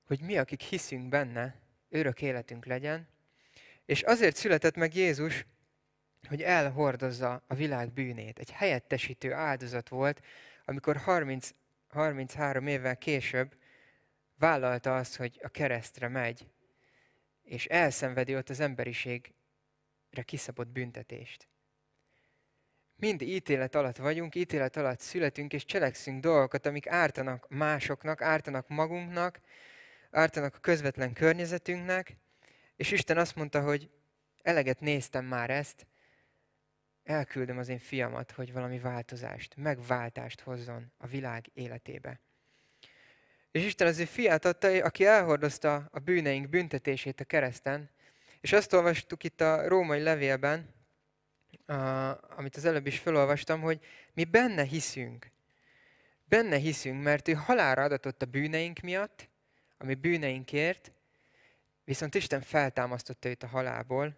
[0.03, 1.55] hogy mi, akik hiszünk benne,
[1.89, 3.12] örök életünk legyen,
[3.85, 5.45] és azért született meg Jézus,
[6.27, 8.39] hogy elhordozza a világ bűnét.
[8.39, 10.21] Egy helyettesítő áldozat volt,
[10.65, 11.49] amikor 30,
[11.87, 13.55] 33 évvel később
[14.37, 16.47] vállalta azt, hogy a keresztre megy,
[17.43, 19.33] és elszenvedi ott az emberiségre
[20.25, 21.47] kiszabott büntetést.
[22.95, 29.39] Mind ítélet alatt vagyunk, ítélet alatt születünk, és cselekszünk dolgokat, amik ártanak másoknak, ártanak magunknak,
[30.11, 32.17] ártanak a közvetlen környezetünknek,
[32.75, 33.89] és Isten azt mondta, hogy
[34.41, 35.87] eleget néztem már ezt,
[37.03, 42.19] elküldöm az én fiamat, hogy valami változást, megváltást hozzon a világ életébe.
[43.51, 47.89] És Isten az ő fiát adta, aki elhordozta a bűneink büntetését a kereszten,
[48.41, 50.73] és azt olvastuk itt a római levélben,
[51.65, 51.73] a,
[52.37, 55.31] amit az előbb is felolvastam, hogy mi benne hiszünk.
[56.25, 59.29] Benne hiszünk, mert ő halára adatott a bűneink miatt,
[59.77, 60.91] ami bűneinkért,
[61.83, 64.15] viszont Isten feltámasztotta őt a halálból,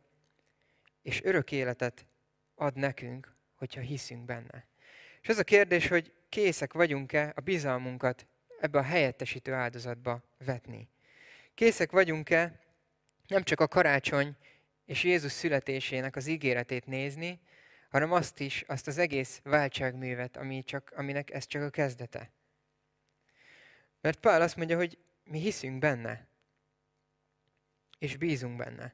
[1.01, 2.06] és örök életet
[2.56, 4.67] ad nekünk, hogyha hiszünk benne.
[5.21, 8.28] És az a kérdés, hogy készek vagyunk-e a bizalmunkat
[8.60, 10.89] ebbe a helyettesítő áldozatba vetni.
[11.54, 12.60] Készek vagyunk-e
[13.28, 14.36] nem csak a karácsony
[14.86, 17.39] és Jézus születésének az ígéretét nézni,
[17.89, 22.32] hanem azt is, azt az egész váltságművet, ami csak, aminek ez csak a kezdete.
[24.01, 26.28] Mert Pál azt mondja, hogy mi hiszünk benne,
[28.06, 28.94] és bízunk benne.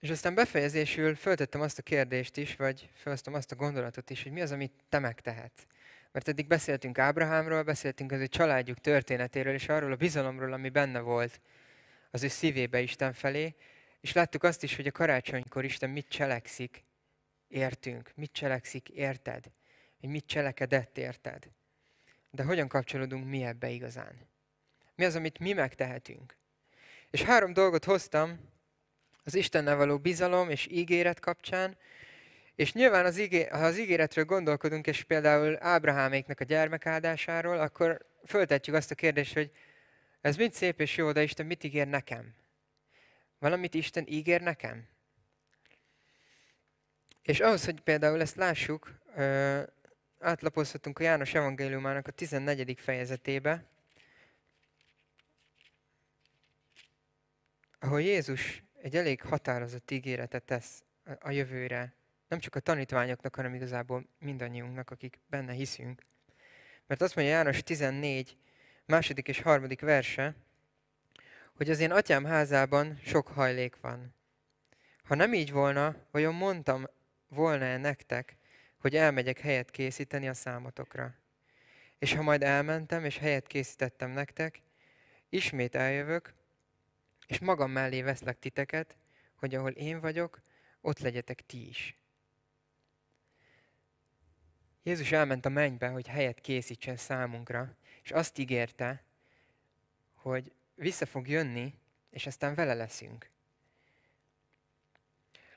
[0.00, 4.32] És aztán befejezésül föltettem azt a kérdést is, vagy felhoztam azt a gondolatot is, hogy
[4.32, 5.66] mi az, amit te megtehetsz.
[6.12, 11.00] Mert eddig beszéltünk Ábrahámról, beszéltünk az ő családjuk történetéről, és arról a bizalomról, ami benne
[11.00, 11.40] volt
[12.10, 13.54] az ő szívébe Isten felé,
[14.00, 16.84] és láttuk azt is, hogy a karácsonykor Isten mit cselekszik,
[17.48, 19.52] értünk, mit cselekszik, érted,
[20.00, 21.50] hogy mit cselekedett, érted.
[22.34, 24.28] De hogyan kapcsolódunk mi ebbe igazán?
[24.94, 26.36] Mi az, amit mi megtehetünk?
[27.10, 28.40] És három dolgot hoztam,
[29.24, 31.76] az Istennel való bizalom és ígéret kapcsán,
[32.54, 38.76] és nyilván az ígé, ha az ígéretről gondolkodunk, és például Ábraháméknak a gyermekáldásáról, akkor föltetjük
[38.76, 39.50] azt a kérdést, hogy
[40.20, 42.34] ez mind szép és jó, de Isten mit ígér nekem?
[43.38, 44.88] Valamit Isten ígér nekem?
[47.22, 49.00] És ahhoz, hogy például ezt lássuk,
[50.22, 52.80] átlapozhatunk a János evangéliumának a 14.
[52.80, 53.64] fejezetébe,
[57.78, 60.82] ahol Jézus egy elég határozott ígéretet tesz
[61.20, 61.94] a jövőre,
[62.28, 66.02] nem csak a tanítványoknak, hanem igazából mindannyiunknak, akik benne hiszünk.
[66.86, 68.36] Mert azt mondja János 14,
[68.86, 70.34] második és harmadik verse,
[71.54, 74.14] hogy az én atyám házában sok hajlék van.
[75.04, 76.88] Ha nem így volna, vajon mondtam
[77.28, 78.36] volna-e nektek,
[78.82, 81.14] hogy elmegyek helyet készíteni a számotokra?
[81.98, 84.62] És ha majd elmentem, és helyet készítettem nektek,
[85.28, 86.34] ismét eljövök,
[87.26, 88.96] és magam mellé veszlek titeket,
[89.34, 90.40] hogy ahol én vagyok,
[90.80, 91.96] ott legyetek ti is.
[94.82, 99.04] Jézus elment a mennybe, hogy helyet készítsen számunkra, és azt ígérte,
[100.14, 101.74] hogy vissza fog jönni,
[102.10, 103.30] és aztán vele leszünk.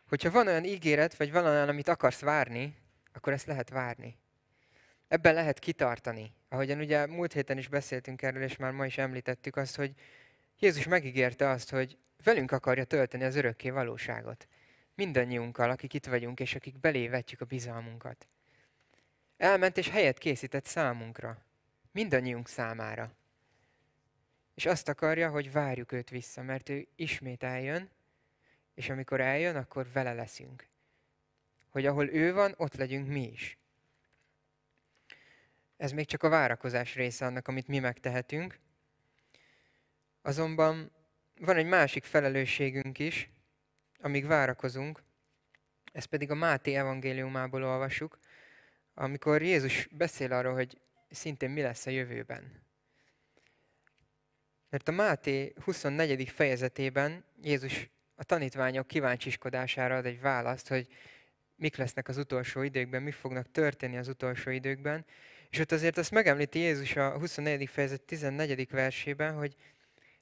[0.07, 2.83] Hogyha van olyan ígéret, vagy van olyan, amit akarsz várni,
[3.15, 4.17] akkor ezt lehet várni.
[5.07, 6.33] Ebben lehet kitartani.
[6.49, 9.93] Ahogyan ugye múlt héten is beszéltünk erről, és már ma is említettük azt, hogy
[10.59, 14.47] Jézus megígérte azt, hogy velünk akarja tölteni az örökké valóságot.
[14.95, 18.27] Mindannyiunkkal, akik itt vagyunk, és akik belévetjük a bizalmunkat.
[19.37, 21.45] Elment és helyet készített számunkra.
[21.91, 23.11] Mindannyiunk számára.
[24.53, 27.89] És azt akarja, hogy várjuk őt vissza, mert ő ismét eljön,
[28.73, 30.67] és amikor eljön, akkor vele leszünk.
[31.75, 33.57] Hogy ahol ő van, ott legyünk mi is.
[35.77, 38.59] Ez még csak a várakozás része annak, amit mi megtehetünk.
[40.21, 40.91] Azonban
[41.39, 43.29] van egy másik felelősségünk is,
[43.99, 45.03] amíg várakozunk,
[45.91, 48.19] ezt pedig a Máté evangéliumából olvasjuk,
[48.93, 52.63] amikor Jézus beszél arról, hogy szintén mi lesz a jövőben.
[54.69, 56.29] Mert a Máté 24.
[56.29, 60.87] fejezetében Jézus a tanítványok kíváncsiskodására ad egy választ, hogy
[61.55, 65.05] mik lesznek az utolsó időkben, mi fognak történni az utolsó időkben,
[65.49, 67.69] És ott azért azt megemlíti Jézus a 24.
[67.69, 68.69] fejezet 14.
[68.69, 69.55] versében, hogy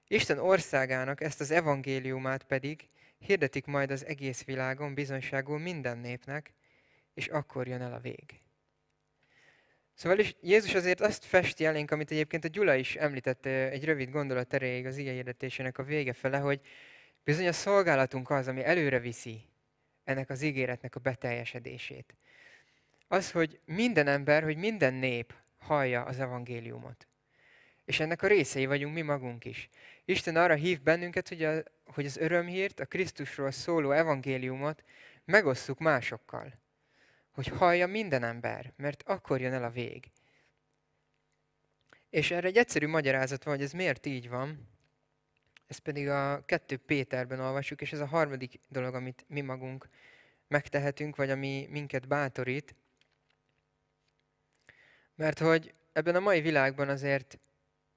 [0.08, 6.54] Isten országának ezt az evangéliumát pedig hirdetik majd az egész világon bizonyságul minden népnek,
[7.13, 8.41] és akkor jön el a vég.
[9.93, 14.10] Szóval is Jézus azért azt festi elénk, amit egyébként a Gyula is említett egy rövid
[14.10, 16.62] gondolat erejéig az igényhirdetésének a vége fele, hogy
[17.24, 19.53] bizony a szolgálatunk az, ami előre viszi
[20.04, 22.16] ennek az ígéretnek a beteljesedését.
[23.08, 27.08] Az, hogy minden ember, hogy minden nép hallja az evangéliumot.
[27.86, 29.70] És ennek a részei vagyunk mi magunk is.
[30.06, 34.84] Isten arra hív bennünket, hogy, a, hogy az örömhírt, a Krisztusról szóló evangéliumot
[35.26, 36.62] megosszuk másokkal
[37.34, 40.12] hogy hallja minden ember, mert akkor jön el a vég.
[42.10, 44.68] És erre egy egyszerű magyarázat van, hogy ez miért így van.
[45.73, 49.89] Ez pedig a 2 Péterben olvasjuk, és ez a harmadik dolog, amit mi magunk
[50.47, 52.75] megtehetünk, vagy ami minket bátorít.
[55.15, 57.39] Mert hogy ebben a mai világban azért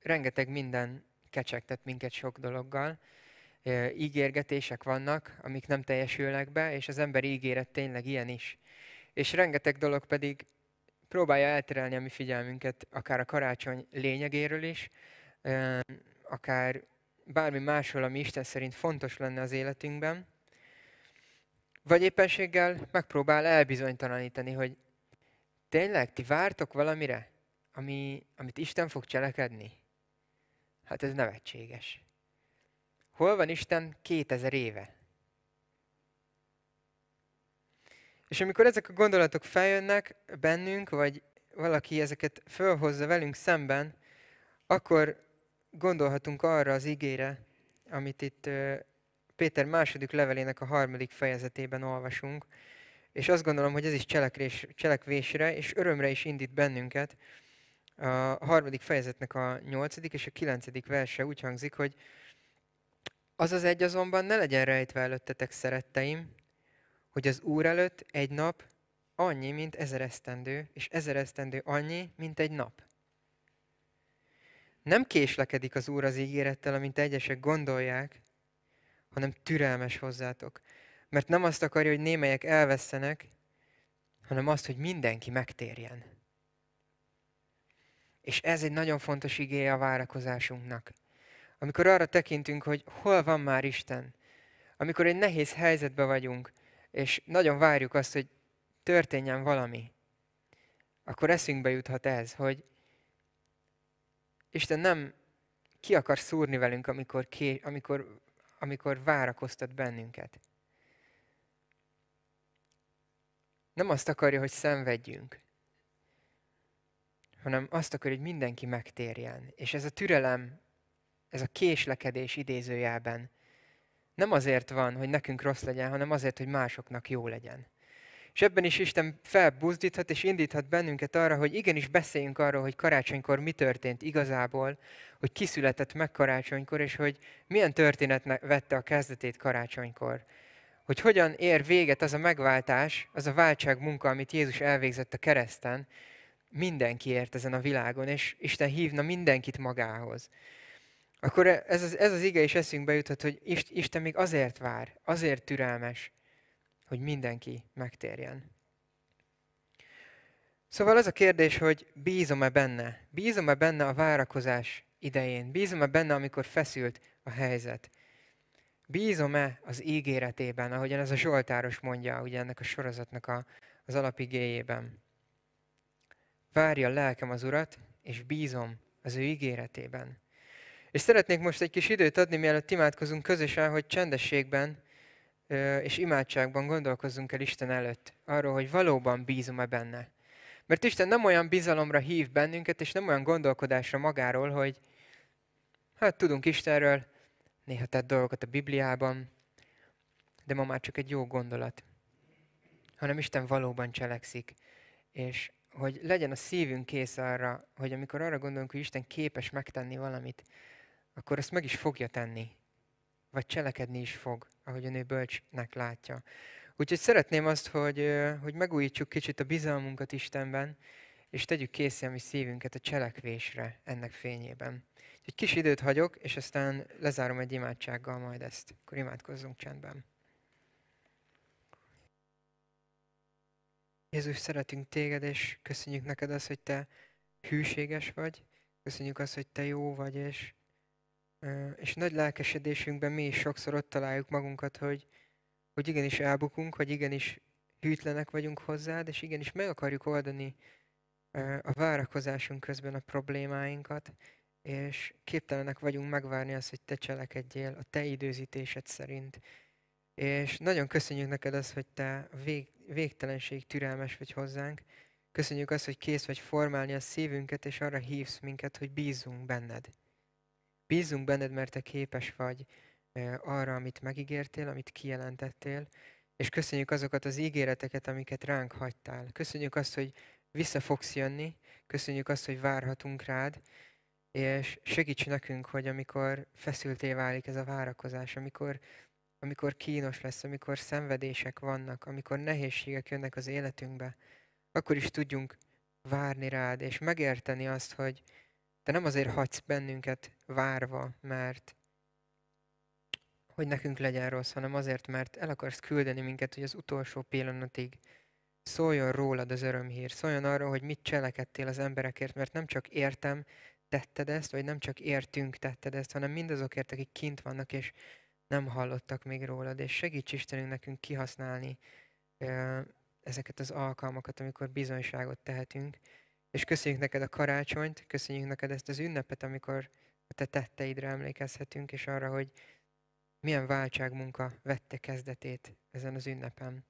[0.03, 2.99] rengeteg minden kecsegtet minket sok dologgal.
[3.97, 8.59] Ígérgetések vannak, amik nem teljesülnek be, és az ember ígéret tényleg ilyen is
[9.13, 10.47] és rengeteg dolog pedig
[11.09, 14.91] próbálja elterelni a mi figyelmünket, akár a karácsony lényegéről is,
[16.29, 16.83] akár
[17.27, 20.27] bármi másról, ami Isten szerint fontos lenne az életünkben,
[21.83, 24.77] vagy éppenséggel megpróbál elbizonytalanítani, hogy
[25.69, 27.31] tényleg ti vártok valamire,
[27.73, 29.73] ami, amit Isten fog cselekedni?
[30.85, 32.05] Hát ez nevetséges.
[33.13, 34.95] Hol van Isten 2000 éve?
[38.29, 41.23] És amikor ezek a gondolatok feljönnek bennünk, vagy
[41.55, 43.95] valaki ezeket fölhozza velünk szemben,
[44.67, 45.26] akkor
[45.79, 47.39] gondolhatunk arra az igére,
[47.91, 48.51] amit itt
[49.37, 52.47] Péter második levelének a harmadik fejezetében olvasunk,
[53.13, 57.17] és azt gondolom, hogy ez is cselekvés, cselekvésre és örömre is indít bennünket.
[57.97, 58.07] A
[58.45, 61.95] harmadik fejezetnek a nyolcadik és a kilencedik verse úgy hangzik, hogy
[63.37, 66.35] az az egy azonban ne legyen rejtve előttetek, szeretteim,
[67.11, 68.65] hogy az Úr előtt egy nap
[69.15, 72.86] annyi, mint ezer esztendő, és ezer esztendő annyi, mint egy nap.
[74.87, 78.21] Nem késlekedik az Úr az ígérettel, amint egyesek gondolják,
[79.11, 80.61] hanem türelmes hozzátok.
[81.09, 83.29] Mert nem azt akarja, hogy némelyek elvesztenek,
[84.27, 86.05] hanem azt, hogy mindenki megtérjen.
[88.21, 90.93] És ez egy nagyon fontos igéje a várakozásunknak.
[91.59, 94.15] Amikor arra tekintünk, hogy hol van már Isten,
[94.77, 96.53] amikor egy nehéz helyzetben vagyunk,
[96.91, 98.29] és nagyon várjuk azt, hogy
[98.83, 99.93] történjen valami,
[101.05, 102.65] akkor eszünkbe juthat ez, hogy
[104.57, 105.15] Isten nem
[105.81, 108.21] ki akar szúrni velünk, amikor, ké, amikor,
[108.59, 110.41] amikor várakoztat bennünket.
[113.73, 115.41] Nem azt akarja, hogy szenvedjünk,
[117.43, 119.53] hanem azt akarja, hogy mindenki megtérjen.
[119.55, 120.61] És ez a türelem,
[121.29, 123.31] ez a késlekedés idézőjelben
[124.15, 127.67] nem azért van, hogy nekünk rossz legyen, hanem azért, hogy másoknak jó legyen.
[128.37, 133.39] És ebben is Isten felbuzdíthat és indíthat bennünket arra, hogy igenis beszéljünk arról, hogy karácsonykor
[133.39, 134.79] mi történt igazából,
[135.21, 140.25] hogy kiszületett meg karácsonykor, és hogy milyen történet vette a kezdetét karácsonykor.
[140.85, 145.19] Hogy hogyan ér véget az a megváltás, az a váltság munka, amit Jézus elvégzett a
[145.19, 145.87] kereszten,
[146.49, 150.31] mindenkiért ezen a világon, és Isten hívna mindenkit magához
[151.21, 155.45] akkor ez az, ez az ige is eszünkbe juthat, hogy Isten még azért vár, azért
[155.45, 156.13] türelmes,
[156.87, 158.51] hogy mindenki megtérjen.
[160.69, 163.01] Szóval az a kérdés, hogy bízom-e benne?
[163.11, 165.51] Bízom-e benne a várakozás idején?
[165.51, 167.91] Bízom-e benne, amikor feszült a helyzet?
[168.87, 173.47] Bízom-e az ígéretében, ahogyan ez a Zsoltáros mondja, ugye ennek a sorozatnak a,
[173.85, 175.03] az alapigéjében?
[176.53, 180.19] Várja a lelkem az Urat, és bízom az ő ígéretében.
[180.91, 184.83] És szeretnék most egy kis időt adni, mielőtt imádkozunk közösen, hogy csendességben
[185.83, 188.13] és imádságban gondolkozzunk el Isten előtt.
[188.25, 190.11] Arról, hogy valóban bízom-e benne.
[190.67, 194.81] Mert Isten nem olyan bizalomra hív bennünket, és nem olyan gondolkodásra magáról, hogy
[195.95, 197.07] hát tudunk Istenről,
[197.65, 199.31] néha tett dolgokat a Bibliában,
[200.45, 201.85] de ma már csak egy jó gondolat.
[202.97, 204.55] Hanem Isten valóban cselekszik.
[205.13, 209.97] És hogy legyen a szívünk kész arra, hogy amikor arra gondolunk, hogy Isten képes megtenni
[209.97, 210.43] valamit,
[211.15, 212.51] akkor ezt meg is fogja tenni.
[213.37, 216.23] Vagy cselekedni is fog, ahogyan ő bölcsnek látja.
[216.77, 218.13] Úgyhogy szeretném azt, hogy,
[218.43, 220.77] hogy megújítsuk kicsit a bizalmunkat Istenben,
[221.31, 224.85] és tegyük készé a mi szívünket a cselekvésre ennek fényében.
[225.25, 228.75] Egy kis időt hagyok, és aztán lezárom egy imádsággal majd ezt.
[228.85, 230.05] Akkor imádkozzunk csendben.
[234.09, 236.87] Jézus, szeretünk téged, és köszönjük neked azt, hogy te
[237.41, 238.45] hűséges vagy,
[238.83, 240.55] köszönjük azt, hogy Te jó vagy, és,
[241.77, 245.07] és nagy lelkesedésünkben mi is sokszor ott találjuk magunkat, hogy,
[245.75, 247.41] hogy igenis elbukunk, hogy igenis
[247.81, 250.57] hűtlenek vagyunk hozzád, és igenis meg akarjuk oldani
[251.63, 254.13] a várakozásunk közben a problémáinkat,
[254.63, 259.41] és képtelenek vagyunk megvárni azt, hogy te cselekedjél a te időzítésed szerint.
[260.15, 264.83] És nagyon köszönjük neked azt, hogy te vég, végtelenség türelmes vagy hozzánk.
[265.33, 269.87] Köszönjük azt, hogy kész vagy formálni a szívünket, és arra hívsz minket, hogy bízzunk benned.
[270.87, 272.67] Bízzunk benned, mert te képes vagy
[273.39, 275.89] arra, amit megígértél, amit kijelentettél,
[276.37, 279.27] és köszönjük azokat az ígéreteket, amiket ránk hagytál.
[279.33, 280.13] Köszönjük azt, hogy
[280.51, 281.57] vissza fogsz jönni,
[281.87, 283.61] köszönjük azt, hogy várhatunk rád,
[284.31, 288.81] és segíts nekünk, hogy amikor feszülté válik ez a várakozás, amikor,
[289.39, 294.17] amikor kínos lesz, amikor szenvedések vannak, amikor nehézségek jönnek az életünkbe,
[294.73, 295.57] akkor is tudjunk
[296.09, 298.23] várni rád, és megérteni azt, hogy
[298.87, 301.77] te nem azért hagysz bennünket várva, mert
[303.47, 307.99] hogy nekünk legyen rossz, hanem azért, mert el akarsz küldeni minket, hogy az utolsó pillanatig
[308.63, 313.45] szóljon rólad az örömhír, szóljon arról, hogy mit cselekedtél az emberekért, mert nem csak értem,
[313.89, 317.93] tetted ezt, vagy nem csak értünk tetted ezt, hanem mindazokért, akik kint vannak, és
[318.47, 321.79] nem hallottak még rólad, és segíts Istenünk nekünk kihasználni
[323.23, 325.99] ezeket az alkalmakat, amikor bizonyságot tehetünk.
[326.57, 329.91] És köszönjük neked a karácsonyt, köszönjük neked ezt az ünnepet, amikor
[330.27, 332.51] a te tetteidre emlékezhetünk, és arra, hogy
[333.41, 336.85] milyen váltságmunka vette kezdetét ezen az ünnepen.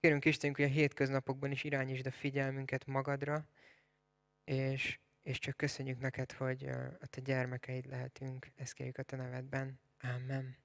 [0.00, 3.46] Kérünk Istenünk, hogy a hétköznapokban is irányítsd a figyelmünket magadra,
[4.44, 6.64] és, és csak köszönjük neked, hogy
[7.00, 8.46] a te gyermekeid lehetünk.
[8.56, 9.80] Ezt kérjük a te nevedben.
[10.00, 10.56] Amen.